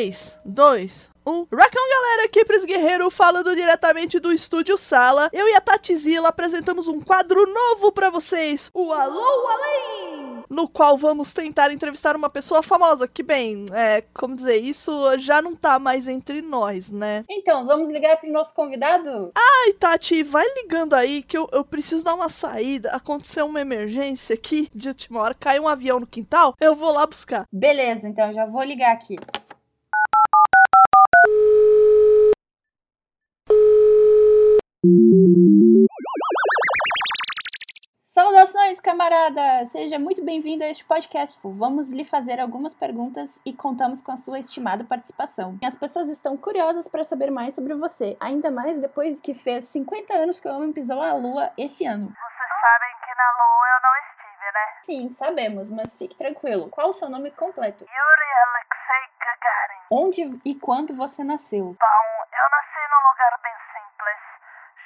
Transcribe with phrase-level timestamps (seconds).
[0.00, 1.46] 3, 2, 1.
[1.52, 5.28] Racão, galera, aqui Pris Guerreiro falando diretamente do estúdio Sala.
[5.30, 10.42] Eu e a Tatizila apresentamos um quadro novo para vocês, o Alô Além!
[10.48, 15.42] No qual vamos tentar entrevistar uma pessoa famosa, que bem, é, como dizer, isso já
[15.42, 17.22] não tá mais entre nós, né?
[17.28, 19.30] Então, vamos ligar pro nosso convidado?
[19.36, 22.88] Ai, Tati, vai ligando aí que eu, eu preciso dar uma saída.
[22.92, 27.06] Aconteceu uma emergência aqui de última hora, caiu um avião no quintal, eu vou lá
[27.06, 27.46] buscar.
[27.52, 29.18] Beleza, então já vou ligar aqui.
[38.02, 39.66] Saudações, camarada!
[39.66, 41.38] Seja muito bem-vindo a este podcast.
[41.44, 45.58] Vamos lhe fazer algumas perguntas e contamos com a sua estimada participação.
[45.62, 50.14] As pessoas estão curiosas para saber mais sobre você, ainda mais depois que fez 50
[50.14, 52.06] anos que o homem pisou a lua esse ano.
[52.06, 54.66] Vocês sabem que na lua eu não estive, né?
[54.82, 56.70] Sim, sabemos, mas fique tranquilo.
[56.70, 57.84] Qual o seu nome completo?
[57.84, 59.84] Yuri Alexei Gagarin.
[59.90, 61.64] Onde e quando você nasceu?
[61.64, 62.02] Bom,
[62.32, 64.20] eu nasci num lugar bem simples,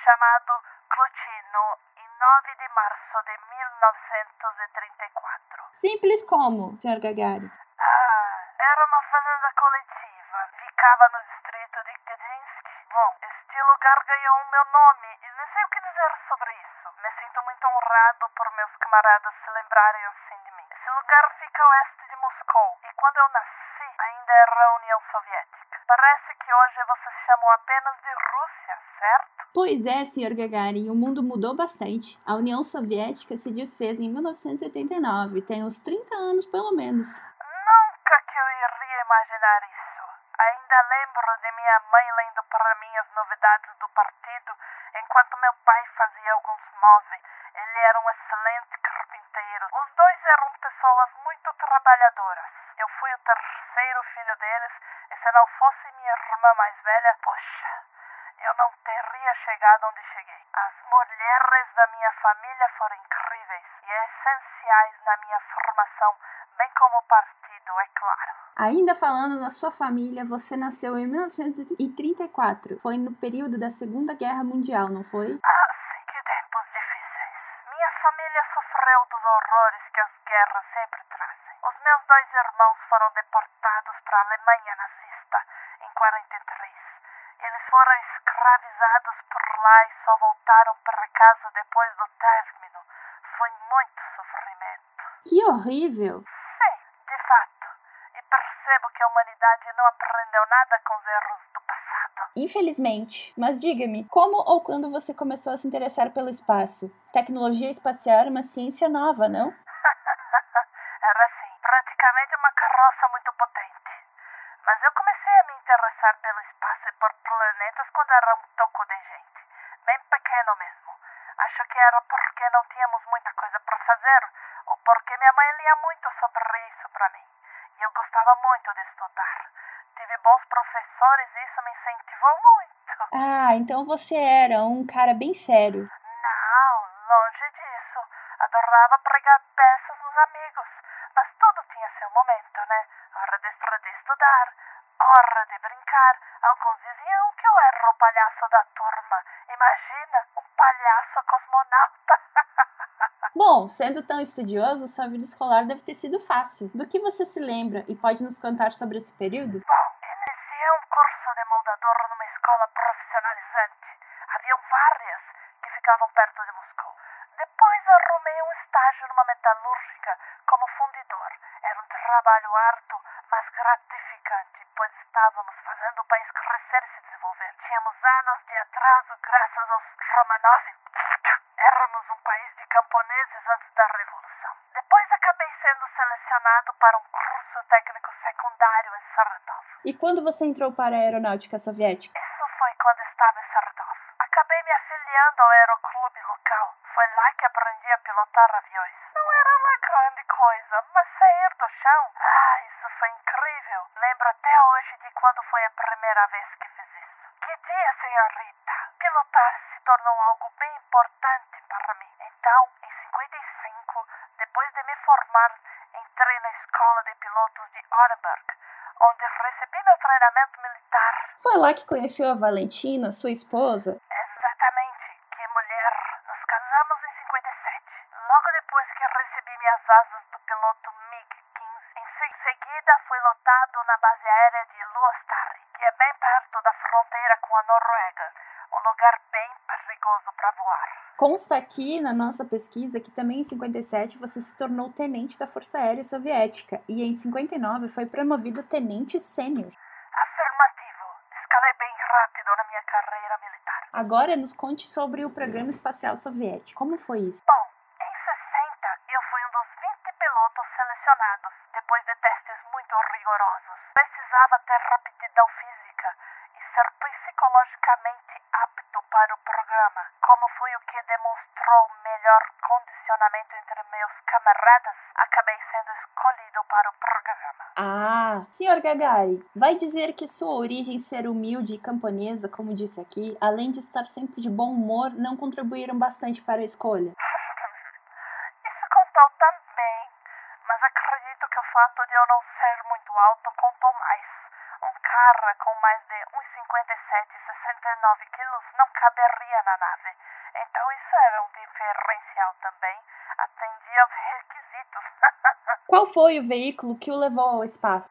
[0.05, 0.53] chamado
[0.93, 1.65] Clutino,
[1.97, 5.81] em 9 de março de 1934.
[5.81, 7.01] Simples como, Sr.
[7.01, 7.49] Gagarin?
[7.81, 10.53] Ah, era uma fazenda coletiva.
[10.61, 12.85] Ficava no distrito de Kedinsky.
[12.93, 16.93] Bom, este lugar ganhou o meu nome e nem sei o que dizer sobre isso.
[17.01, 20.69] Me sinto muito honrado por meus camaradas se lembrarem assim de mim.
[20.71, 25.01] Esse lugar fica a oeste de Moscou e quando eu nasci ainda era a União
[25.11, 25.81] Soviética.
[25.89, 29.34] Parece que hoje vocês chamam apenas de Rússia, certo?
[29.55, 30.35] Pois é, Sr.
[30.35, 32.19] Gagarin, o mundo mudou bastante.
[32.27, 37.07] A União Soviética se desfez em 1989, tem uns 30 anos pelo menos.
[37.07, 40.03] Nunca que eu iria imaginar isso.
[40.43, 44.51] Ainda lembro de minha mãe lendo para mim as novidades do partido,
[44.91, 47.23] enquanto meu pai fazia alguns móveis.
[47.55, 49.67] Ele era um excelente carpinteiro.
[49.71, 52.51] Os dois eram pessoas muito trabalhadoras.
[52.75, 57.95] Eu fui o terceiro filho deles, e se não fosse minha irmã mais velha, poxa,
[58.45, 60.45] eu não teria chegado onde cheguei.
[60.53, 66.13] As mulheres da minha família foram incríveis e essenciais na minha formação,
[66.59, 68.33] bem como o partido, é claro.
[68.59, 72.79] Ainda falando na sua família, você nasceu em 1934.
[72.81, 75.33] Foi no período da Segunda Guerra Mundial, não foi?
[75.33, 77.33] Ah, sim, que tempos difíceis.
[77.73, 81.57] Minha família sofreu dos horrores que as guerras sempre trazem.
[81.65, 85.39] Os meus dois irmãos foram deportados para a Alemanha nazista
[85.81, 86.95] em 43.
[87.45, 92.81] Eles foram escravizados por lá e só voltaram para casa depois do término.
[93.39, 95.01] Foi muito sofrimento.
[95.25, 96.21] Que horrível!
[96.21, 96.77] Sim,
[97.09, 97.67] de fato.
[98.15, 102.31] E percebo que a humanidade não aprendeu nada com os erros do passado.
[102.37, 103.33] Infelizmente.
[103.39, 106.93] Mas diga-me, como ou quando você começou a se interessar pelo espaço?
[107.13, 109.49] Tecnologia espacial é uma ciência nova, não?
[109.49, 113.93] Era assim, praticamente uma carroça muito potente.
[114.67, 118.85] Mas eu comecei a me interessar pelo espaço e por planetas quando era um toco
[118.87, 119.25] de gente.
[119.85, 120.93] Bem pequeno mesmo.
[121.37, 124.23] Acho que era porque não tínhamos muita coisa para fazer,
[124.85, 127.25] porque minha mãe lia muito sobre isso para mim.
[127.79, 129.51] E eu gostava muito de estudar.
[129.97, 132.75] Tive bons professores e isso me incentivou muito.
[133.15, 135.87] Ah, então você era um cara bem sério.
[135.87, 136.75] Não,
[137.09, 138.01] longe disso.
[138.41, 140.69] Adorava pregar peças nos amigos.
[141.15, 142.81] Mas tudo tinha seu momento, né?
[143.15, 144.47] Hora de, hora de estudar,
[144.99, 146.15] hora de brincar.
[146.43, 149.19] Alguns diziam que eu era o palhaço da turma.
[149.49, 152.04] Imagina, um palhaço cosmonauta.
[153.35, 156.71] Bom, sendo tão estudioso, sua vida escolar deve ter sido fácil.
[156.71, 159.59] Do que você se lembra e pode nos contar sobre esse período?
[159.59, 163.91] Bom, iniciei um curso de moldador numa escola profissionalizante.
[164.39, 165.23] Haviam várias
[165.67, 166.95] que ficavam perto de Moscou.
[167.35, 170.13] Depois arrumei um estágio numa metalúrgica
[170.47, 171.31] como fundidor.
[171.67, 173.03] Era um trabalho árduo,
[173.35, 177.51] mas gratificante, pois estávamos fazendo o país crescer e se desenvolver.
[177.67, 180.65] Tínhamos anos de atraso graças aos Romanov.
[181.65, 184.53] Éramos um país de camponeses antes da Revolução.
[184.75, 185.89] Depois acabei sendo
[186.55, 189.65] selecionado para um curso técnico secundário em Saratov.
[189.85, 192.15] E quando você entrou para a aeronáutica soviética?
[192.15, 193.99] Isso foi quando estava em Saratov.
[194.21, 196.75] Acabei me afiliando ao aeroclube local.
[196.95, 198.95] Foi lá que aprendi a pilotar aviões.
[199.15, 203.81] Não era uma grande coisa, mas sair do chão, ah, isso foi incrível.
[203.97, 207.25] Lembro até hoje de quando foi a primeira vez que fiz isso.
[207.43, 208.73] Que dia, senhorita!
[208.99, 212.13] Pilotar se tornou algo bem importante para mim.
[212.21, 214.07] Então, em 55,
[214.39, 215.51] depois de me formar,
[216.15, 218.47] entrei na escola de pilotos de Orenburg,
[219.03, 221.13] onde recebi meu treinamento militar.
[221.43, 224.01] Foi lá que conheceu a Valentina, sua esposa?
[241.35, 245.79] Consta aqui na nossa pesquisa que também em 57 você se tornou tenente da Força
[245.79, 249.67] Aérea Soviética e em 59 foi promovido tenente sênior.
[249.67, 251.05] Afirmativo.
[251.43, 253.89] Escalei bem rápido na minha carreira militar.
[253.93, 256.79] Agora nos conte sobre o programa espacial soviético.
[256.79, 257.43] Como foi isso?
[257.45, 257.64] Bom,
[272.75, 277.65] condicionamento entre meus camaradas, acabei sendo escolhido para o programa.
[277.77, 283.37] Ah, senhor Gagari, vai dizer que sua origem ser humilde e camponesa, como disse aqui,
[283.41, 287.15] além de estar sempre de bom humor, não contribuíram bastante para a escolha?
[287.15, 290.01] Isso contou também,
[290.67, 294.27] mas acredito que o fato de eu não ser muito alto contou mais.
[294.83, 300.11] Um cara com mais de uns 57,69 quilos não caberia na nave.
[300.51, 302.99] Então isso era um diferencial também.
[303.39, 305.05] Atendia aos requisitos.
[305.87, 308.11] Qual foi o veículo que o levou ao espaço?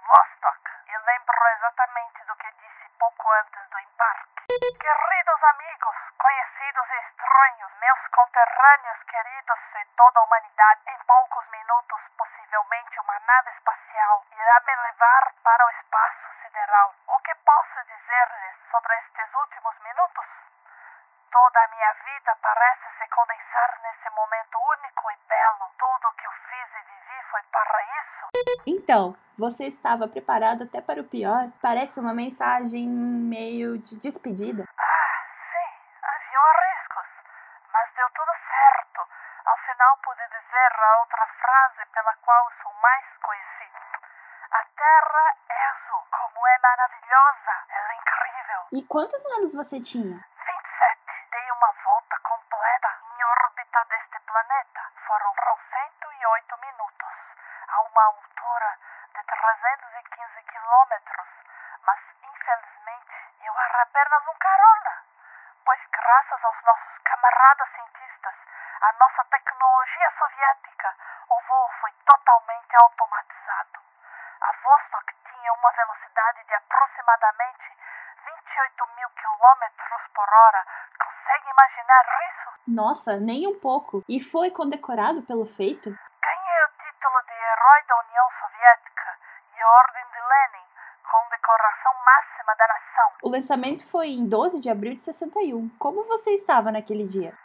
[14.37, 16.95] Irá me levar para o espaço sideral.
[17.07, 20.25] O que posso dizer-lhes sobre estes últimos minutos?
[21.31, 25.71] Toda a minha vida parece se condensar nesse momento único e belo.
[25.77, 28.27] Tudo o que eu fiz e vivi foi para isso.
[28.67, 31.49] Então, você estava preparado até para o pior?
[31.61, 34.63] Parece uma mensagem meio de despedida.
[34.77, 35.71] Ah, sim,
[36.03, 37.09] haviam riscos,
[37.73, 39.01] mas deu tudo certo.
[39.45, 43.79] Ao final pude dizer a outra frase pela qual sou mais conhecido.
[44.51, 48.62] A Terra é azul, como é maravilhosa, ela é incrível.
[48.73, 50.17] E quantos anos você tinha?
[50.17, 50.25] 27.
[51.29, 54.81] Dei uma volta completa em órbita deste planeta.
[55.05, 55.29] Foram
[55.69, 57.13] 108 minutos,
[57.69, 58.77] a uma altura
[59.13, 61.27] de 315 quilômetros.
[61.85, 63.13] Mas, infelizmente,
[63.45, 65.05] eu era apenas um carona.
[65.65, 68.35] Pois, graças aos nossos camaradas cientistas,
[68.81, 70.95] a nossa tecnologia soviética,
[71.29, 73.79] o voo foi totalmente automatizado.
[74.41, 77.83] A Vostok tinha uma velocidade de aproximadamente
[78.25, 80.65] 28 mil quilômetros por hora.
[80.97, 82.52] Consegue imaginar isso?
[82.67, 84.03] Nossa, nem um pouco.
[84.07, 85.89] E foi condecorado pelo feito?
[85.91, 89.09] Ganhei o título de Herói da União Soviética
[89.51, 90.67] e a Ordem de Lenin,
[91.03, 93.09] com decoração máxima da nação.
[93.23, 95.69] O lançamento foi em 12 de abril de 61.
[95.77, 97.35] Como você estava naquele dia?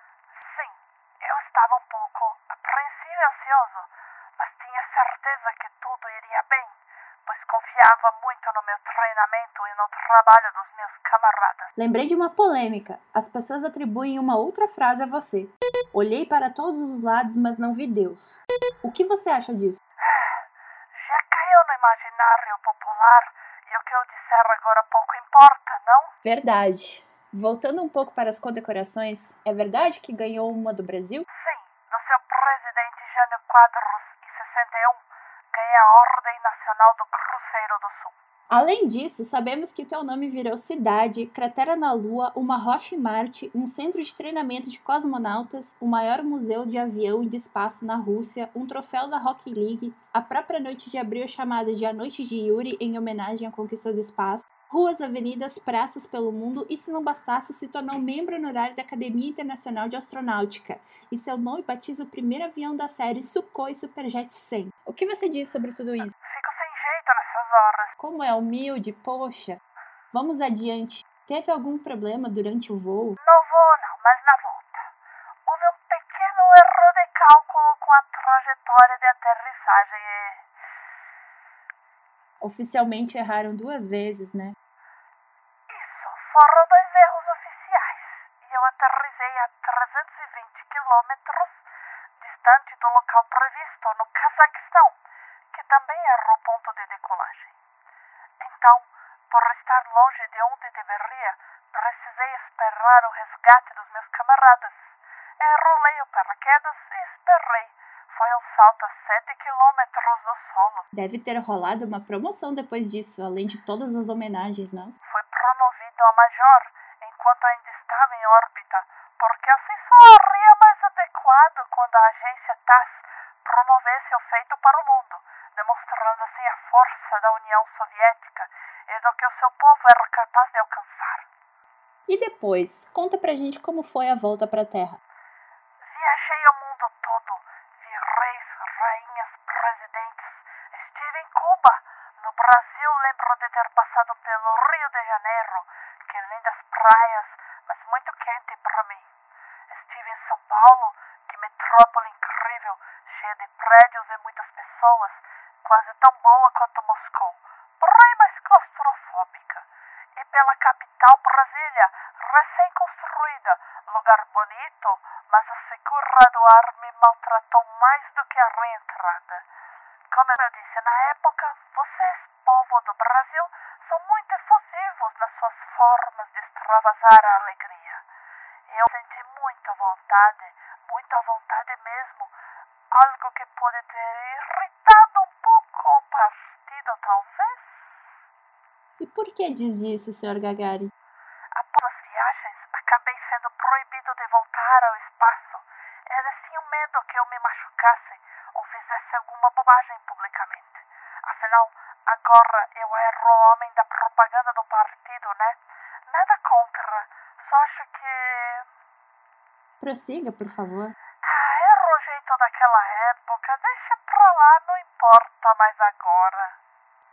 [0.55, 0.71] Sim,
[1.19, 3.81] eu estava um pouco apreensivo e ansioso,
[4.39, 6.67] mas tinha certeza que tudo iria bem,
[7.27, 10.58] pois confiava muito no meu treinamento e no trabalho.
[11.79, 12.99] Lembrei de uma polêmica.
[13.15, 15.49] As pessoas atribuem uma outra frase a você.
[15.95, 18.37] Olhei para todos os lados, mas não vi Deus.
[18.83, 19.79] O que você acha disso?
[19.79, 23.23] Já caiu no imaginário popular
[23.71, 26.03] e o que eu disser agora pouco importa, não?
[26.25, 27.07] Verdade.
[27.33, 31.23] Voltando um pouco para as condecorações, é verdade que ganhou uma do Brasil?
[31.23, 31.61] Sim,
[31.93, 34.99] do seu presidente Jânio Quadros, em 61,
[35.55, 38.08] ganhei a Ordem Nacional do Cruzeiro do Sul.
[38.49, 42.99] Além disso, sabemos que o teu nome virou cidade, cratera na Lua, uma rocha em
[42.99, 47.85] Marte, um centro de treinamento de cosmonautas, o maior museu de avião e de espaço
[47.85, 51.93] na Rússia, um troféu da Rock League, a própria noite de abril chamada de A
[51.93, 56.79] Noite de Yuri em homenagem à conquista do espaço, ruas, avenidas, praças pelo mundo e,
[56.79, 60.81] se não bastasse, se tornou membro honorário da Academia Internacional de Astronáutica
[61.13, 64.71] e seu nome batiza o primeiro avião da série Sukhoi Superjet 100.
[64.87, 66.17] O que você diz sobre tudo isso?
[67.51, 67.95] Horas.
[67.97, 69.61] Como é humilde, poxa.
[70.13, 71.05] Vamos adiante.
[71.27, 73.13] Teve algum problema durante o voo?
[73.13, 74.81] No voo não, mas na volta.
[75.47, 80.49] Houve um pequeno erro de cálculo com a trajetória de aterrissagem e...
[82.41, 84.53] Oficialmente erraram duas vezes, né?
[85.69, 88.01] Isso, foram dois erros oficiais.
[88.49, 91.51] E eu aterrissei a 320 quilômetros
[92.25, 94.89] distante do local previsto, no Cazaquistão,
[95.55, 96.39] que também era o
[96.69, 97.53] ponto de decolagem.
[98.45, 98.77] Então,
[99.31, 101.33] por estar longe de onde deveria,
[101.73, 104.73] precisei esperar o resgate dos meus camaradas.
[105.41, 107.69] Enrolei o paraquedas e esperei.
[108.17, 110.85] Foi um salto a 7 quilômetros do solo.
[110.93, 114.93] Deve ter rolado uma promoção depois disso, além de todas as homenagens, não?
[115.13, 116.63] Foi promovido a major
[117.01, 118.79] enquanto ainda estava em órbita,
[119.19, 122.89] porque assim soaria mais adequado quando a agência TAS
[123.45, 125.29] promovesse o feito para o mundo.
[125.59, 128.49] Demonstrando assim a força da União Soviética
[128.89, 131.19] e do que o seu povo era capaz de alcançar.
[132.09, 134.97] E depois, conta pra gente como foi a volta pra Terra.
[134.97, 137.33] Viajei o mundo todo,
[137.83, 138.49] vi reis,
[138.79, 140.31] rainhas, presidentes.
[140.79, 141.75] Estive em Cuba.
[142.23, 145.59] No Brasil, lembro de ter passado pelo Rio de Janeiro.
[146.09, 147.27] Que lindas praias,
[147.67, 149.05] mas muito quente para mim.
[149.75, 150.95] Estive em São Paulo,
[151.29, 152.79] que metrópole incrível,
[153.21, 155.13] cheia de prédios e muitas pessoas,
[155.69, 157.37] quase tão boa quanto Moscou,
[157.79, 159.63] porém mais claustrofóbica.
[160.17, 161.93] E pela capital, Brasília,
[162.33, 163.61] recém-construída,
[163.93, 169.45] lugar bonito, mas a segura do ar me maltratou mais do que a reentrada.
[170.15, 173.45] Como eu disse na época, vocês, povo do Brasil,
[173.91, 178.03] são muito efusivos nas suas formas de extravasar a alegria.
[178.71, 180.55] Eu senti muita vontade,
[180.91, 182.31] muita vontade mesmo,
[182.91, 184.68] algo que pode ter irritado
[186.89, 187.59] partido, talvez.
[189.01, 190.41] E por que diz isso, Sr.
[190.41, 190.89] Gagarin?
[190.89, 195.59] Após as viagens, acabei sendo proibido de voltar ao espaço.
[196.09, 198.17] Eles tinham medo que eu me machucasse
[198.55, 200.81] ou fizesse alguma bobagem publicamente.
[201.25, 201.71] Afinal,
[202.07, 205.57] agora eu era o homem da propaganda do partido, né?
[206.13, 207.07] Nada contra.
[207.49, 208.09] Só acho que.
[209.81, 210.95] Prossiga, por favor.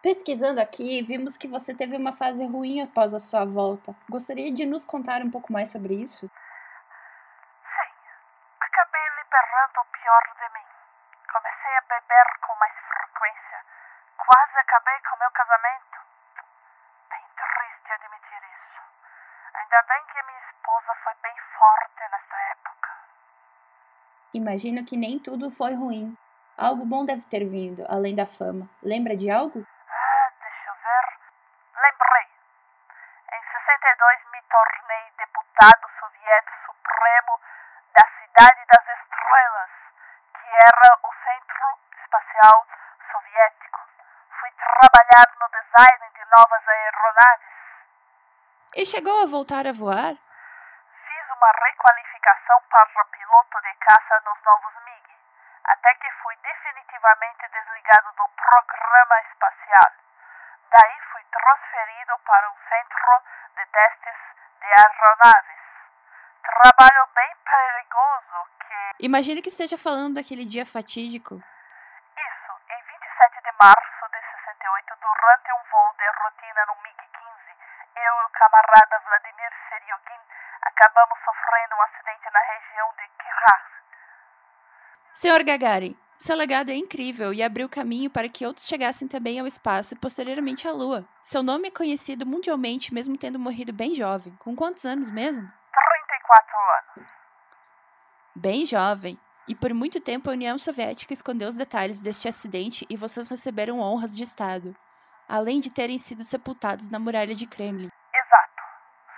[0.05, 3.95] Pesquisando aqui, vimos que você teve uma fase ruim após a sua volta.
[4.07, 6.29] Gostaria de nos contar um pouco mais sobre isso?
[6.29, 7.91] Sim,
[8.61, 10.67] acabei liberando o pior de mim.
[11.25, 13.57] Comecei a beber com mais frequência.
[14.15, 15.97] Quase acabei com meu casamento.
[17.09, 18.81] Bem triste admitir isso.
[19.57, 22.89] Ainda bem que minha esposa foi bem forte nessa época.
[24.35, 26.15] Imagino que nem tudo foi ruim.
[26.55, 28.69] Algo bom deve ter vindo, além da fama.
[28.81, 29.59] Lembra de algo?
[29.59, 31.05] Ah, deixa eu ver.
[31.83, 32.27] Lembrei.
[33.33, 37.33] Em 62 me tornei deputado soviético supremo
[37.91, 39.71] da Cidade das Estrelas,
[40.35, 42.67] que era o Centro Espacial
[43.09, 43.79] Soviético.
[44.41, 47.55] Fui trabalhar no design de novas aeronaves.
[48.75, 50.19] E chegou a voltar a voar?
[51.07, 55.15] Fiz uma requalificação para piloto de caça nos novos MiG,
[55.63, 59.91] até que fui definitivamente desligado do programa espacial.
[60.75, 63.23] Daí fui transferido para um centro
[63.55, 64.19] de testes
[64.59, 65.63] de aeronaves.
[66.43, 67.04] Trabalho
[68.99, 69.49] perigoso que.
[69.49, 71.35] Esteja falando daquele dia fatídico.
[71.35, 77.55] Isso, em 27 de março de 68, durante um voo de rotina no MiG-15,
[77.95, 80.21] eu e o camarada Vladimir Seriogin
[80.61, 83.65] acabamos sofrendo um acidente na região de Kirach.
[85.13, 89.47] Senhor Gagarin, seu legado é incrível e abriu caminho para que outros chegassem também ao
[89.47, 91.05] espaço e posteriormente à Lua.
[91.21, 94.35] Seu nome é conhecido mundialmente, mesmo tendo morrido bem jovem.
[94.37, 95.51] Com quantos anos mesmo?
[98.35, 98.41] 34 anos.
[98.41, 99.19] Bem jovem.
[99.47, 103.79] E por muito tempo a União Soviética escondeu os detalhes deste acidente e vocês receberam
[103.79, 104.75] honras de Estado,
[105.29, 107.89] além de terem sido sepultados na muralha de Kremlin.
[108.11, 108.61] Exato.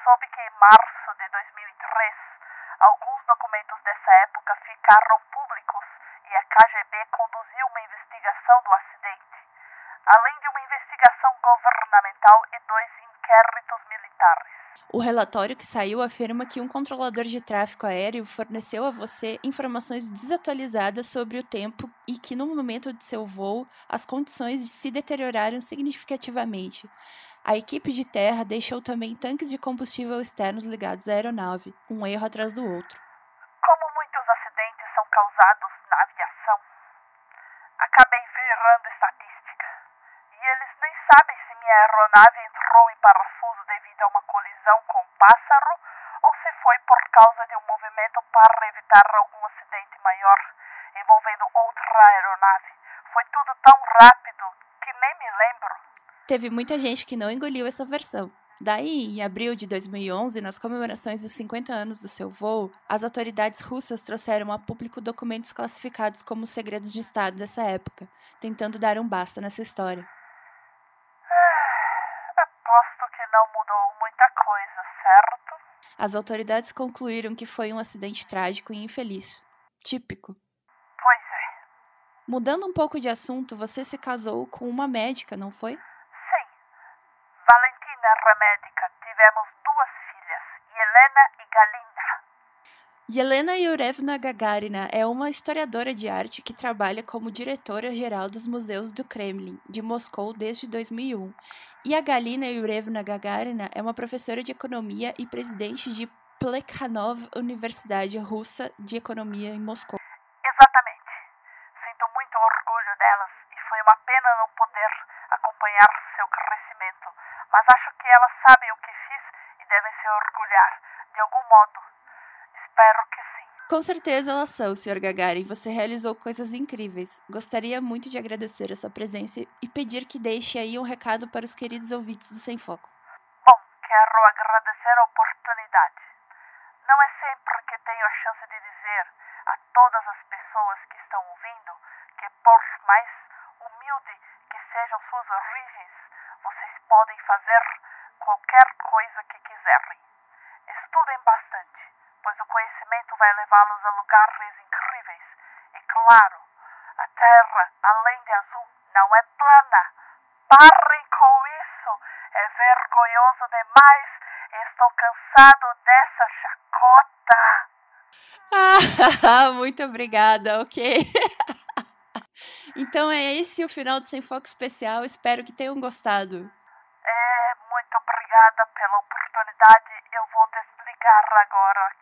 [0.04, 2.14] Soube que em março de 2003,
[2.80, 5.86] alguns documentos dessa época ficaram públicos
[6.28, 9.40] e a KGB conduziu uma investigação do acidente,
[10.12, 14.57] além de uma investigação governamental e dois inquéritos militares.
[14.92, 20.08] O relatório que saiu afirma que um controlador de tráfego aéreo forneceu a você informações
[20.08, 25.60] desatualizadas sobre o tempo e que no momento de seu voo as condições se deterioraram
[25.60, 26.90] significativamente.
[27.44, 32.26] A equipe de terra deixou também tanques de combustível externos ligados à aeronave, um erro
[32.26, 33.00] atrás do outro.
[33.64, 36.60] Como muitos acidentes são causados na aviação,
[37.80, 39.68] acabei virando estatística.
[40.32, 45.02] E eles nem sabem se minha aeronave entrou em parafuso devido a uma colisão com
[45.02, 45.74] um pássaro
[46.24, 50.40] ou se foi por causa de um movimento para evitar algum acidente maior
[50.96, 52.74] envolvendo outra aeronave.
[53.14, 54.44] Foi tudo tão rápido
[54.84, 55.74] que nem me lembro.
[56.28, 58.32] Teve muita gente que não engoliu essa versão.
[58.60, 63.62] Daí, em abril de 2011, nas comemorações dos 50 anos do seu voo, as autoridades
[63.62, 68.10] russas trouxeram a público documentos classificados como segredos de Estado dessa época,
[68.42, 70.17] tentando dar um basta nessa história.
[75.98, 79.44] As autoridades concluíram que foi um acidente trágico e infeliz.
[79.84, 80.34] Típico.
[80.34, 81.68] Pois é.
[82.28, 85.74] Mudando um pouco de assunto, você se casou com uma médica, não foi?
[85.74, 86.46] Sim.
[87.50, 88.67] Valentina Remédica.
[93.10, 99.08] Yelena Yurevna Gagarina é uma historiadora de arte que trabalha como diretora-geral dos museus do
[99.08, 101.34] Kremlin, de Moscou, desde 2001.
[101.86, 106.06] E a Galina Yurevna Gagarina é uma professora de economia e presidente de
[106.38, 109.98] Plekhanov Universidade Russa de Economia em Moscou.
[110.44, 111.14] Exatamente.
[111.80, 114.92] Sinto muito orgulho delas e foi uma pena não poder
[115.32, 117.08] acompanhar seu crescimento,
[117.56, 119.24] mas acho que elas sabem o que fiz
[119.64, 120.82] e devem se orgulhar,
[121.16, 121.87] de algum modo.
[122.78, 123.68] Espero que sim.
[123.70, 125.02] Com certeza elas são, Sr.
[125.02, 125.42] Gagarin.
[125.50, 127.18] Você realizou coisas incríveis.
[127.28, 131.44] Gostaria muito de agradecer a sua presença e pedir que deixe aí um recado para
[131.44, 132.88] os queridos ouvintes do Sem Foco.
[133.42, 136.06] Bom, quero agradecer a oportunidade.
[136.86, 139.04] Não é sempre que tenho a chance de dizer
[139.50, 141.74] a todas as pessoas que estão ouvindo
[142.22, 143.10] que, por mais
[143.58, 144.14] humilde
[144.54, 145.94] que sejam suas origens,
[146.46, 147.64] vocês podem fazer
[148.22, 149.98] qualquer coisa que quiserem.
[150.68, 151.82] Estudem bastante,
[152.24, 155.24] pois o conhecimento vai levá-los a lugares incríveis.
[155.76, 156.40] E claro,
[156.98, 159.84] a Terra, além de azul, não é plana.
[160.50, 161.92] Parem com isso!
[162.34, 164.10] É vergonhoso demais!
[164.68, 167.68] Estou cansado dessa chacota!
[168.52, 171.04] Ah, muito obrigada, ok.
[172.76, 175.04] então é esse o final do Sem Foco Especial.
[175.04, 176.50] Espero que tenham gostado.
[177.06, 180.04] É, muito obrigada pela oportunidade.
[180.12, 181.97] Eu vou desligar agora.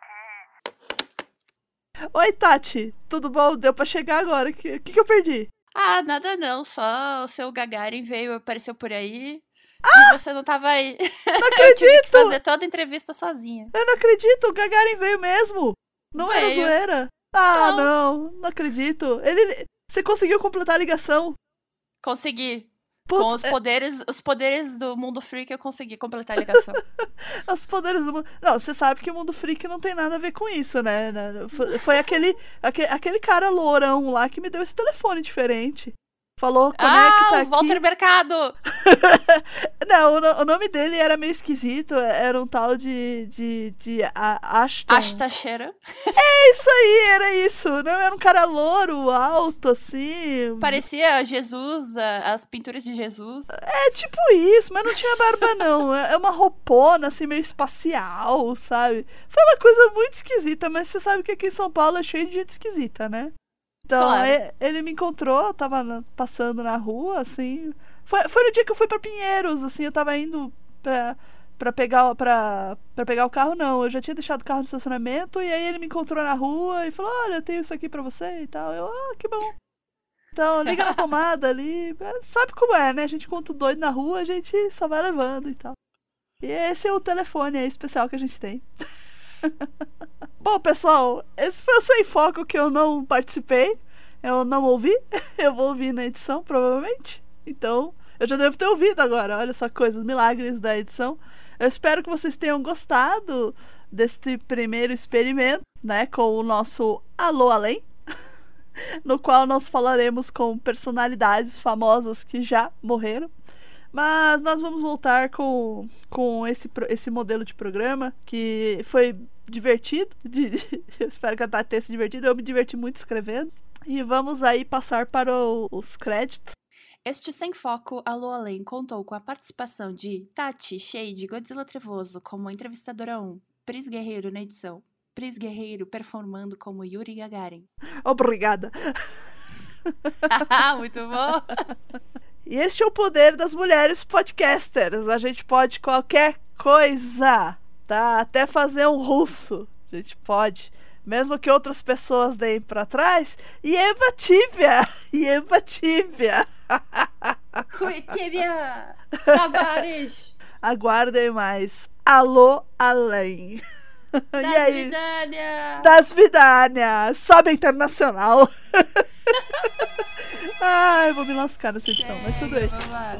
[2.12, 2.94] Oi, Tati.
[3.08, 3.56] Tudo bom?
[3.56, 4.50] Deu pra chegar agora.
[4.50, 5.48] O que, que, que eu perdi?
[5.74, 6.64] Ah, nada não.
[6.64, 9.40] Só o seu Gagarin veio, apareceu por aí.
[9.82, 10.14] Ah!
[10.14, 10.96] E você não tava aí.
[11.26, 11.60] Não acredito!
[11.62, 13.68] Eu tive que fazer toda a entrevista sozinha.
[13.72, 14.44] Eu não acredito.
[14.48, 15.72] O Gagarin veio mesmo.
[16.14, 16.38] Não Veio.
[16.40, 17.08] era zoeira.
[17.34, 17.76] Ah, Não.
[17.76, 18.32] não.
[18.40, 19.20] Não acredito.
[19.22, 19.64] Ele...
[19.90, 21.34] Você conseguiu completar a ligação.
[22.02, 22.68] Consegui.
[23.06, 26.74] Putz, Com os é- poderes, os poderes do mundo freak eu consegui completar a ligação.
[27.52, 28.26] Os poderes do mundo.
[28.42, 31.12] Não, você sabe que o mundo freak não tem nada a ver com isso, né?
[31.56, 35.92] Foi, foi aquele, aquele, aquele cara lourão lá que me deu esse telefone diferente.
[36.38, 37.46] Falou, conecta ah, aqui.
[37.46, 38.34] o Walter Mercado!
[39.88, 41.94] Não, o, o nome dele era meio esquisito.
[41.94, 43.26] Era um tal de.
[43.30, 43.70] de.
[43.78, 44.94] de a- Ashton.
[44.94, 45.74] Ashtacheira.
[46.06, 47.68] É isso aí, era isso.
[47.82, 50.58] Não, era um cara louro, alto, assim.
[50.60, 53.48] Parecia Jesus, as pinturas de Jesus.
[53.48, 55.94] É tipo isso, mas não tinha barba, não.
[55.94, 59.06] É é uma roupona, assim, meio espacial, sabe?
[59.28, 62.26] Foi uma coisa muito esquisita, mas você sabe que aqui em São Paulo é cheio
[62.26, 63.32] de gente esquisita, né?
[63.86, 64.52] Então, Claro.
[64.60, 67.72] ele me encontrou, eu tava passando na rua, assim.
[68.04, 71.16] Foi, foi no dia que eu fui pra Pinheiros, assim, eu tava indo pra,
[71.56, 73.84] pra, pegar, pra, pra pegar o carro, não.
[73.84, 76.84] Eu já tinha deixado o carro no estacionamento, e aí ele me encontrou na rua
[76.86, 78.72] e falou: Olha, eu tenho isso aqui pra você e tal.
[78.74, 79.54] Eu, ah, que bom.
[80.32, 81.96] Então, liga na tomada ali.
[82.00, 83.04] É, Sabe como é, né?
[83.04, 85.74] A gente conta o doido na rua, a gente só vai levando e tal.
[86.42, 88.60] E esse é o telefone aí especial que a gente tem.
[90.40, 93.78] Bom, pessoal, esse foi o Sem Foco que eu não participei.
[94.22, 94.96] Eu não ouvi.
[95.38, 97.22] Eu vou ouvir na edição, provavelmente.
[97.46, 99.38] Então, eu já devo ter ouvido agora.
[99.38, 101.18] Olha só coisas, milagres da edição.
[101.58, 103.54] Eu espero que vocês tenham gostado
[103.92, 106.06] deste primeiro experimento, né?
[106.06, 107.82] Com o nosso Alô Além
[109.04, 113.30] no qual nós falaremos com personalidades famosas que já morreram.
[113.96, 120.14] Mas nós vamos voltar com, com esse, esse modelo de programa que foi divertido.
[120.22, 120.50] de-
[121.00, 122.26] eu espero que a Tati tenha se divertido.
[122.26, 123.50] Eu me diverti muito escrevendo.
[123.86, 126.52] E vamos aí passar para o- os créditos.
[127.06, 132.50] Este Sem Foco Alô Além contou com a participação de Tati, Shade, Godzilla Trevoso como
[132.50, 134.82] entrevistadora 1, Pris Guerreiro na edição,
[135.14, 137.64] Pris Guerreiro performando como Yuri Gagarin.
[138.04, 138.70] Obrigada.
[140.76, 141.40] Muito bom!
[142.48, 145.08] E este é o poder das mulheres podcasters.
[145.08, 148.20] A gente pode qualquer coisa, tá?
[148.20, 149.66] Até fazer um russo.
[149.92, 150.72] A gente pode.
[151.04, 153.36] Mesmo que outras pessoas deem pra trás.
[153.64, 154.88] E Eva Tíbia!
[155.12, 156.46] E Eva Tíbia!
[157.78, 158.94] Cuitibia!
[159.24, 160.36] Tavares!
[160.60, 161.88] Aguardem mais.
[162.04, 163.62] Alô, além.
[164.12, 164.84] e Das aí?
[164.84, 165.80] Vidânia!
[165.82, 167.14] Das Vidânia!
[167.14, 168.48] Sobe internacional!
[170.60, 172.66] Ai, vou me lascar nessa edição, mas tudo bem.
[172.66, 173.16] Vamos lá.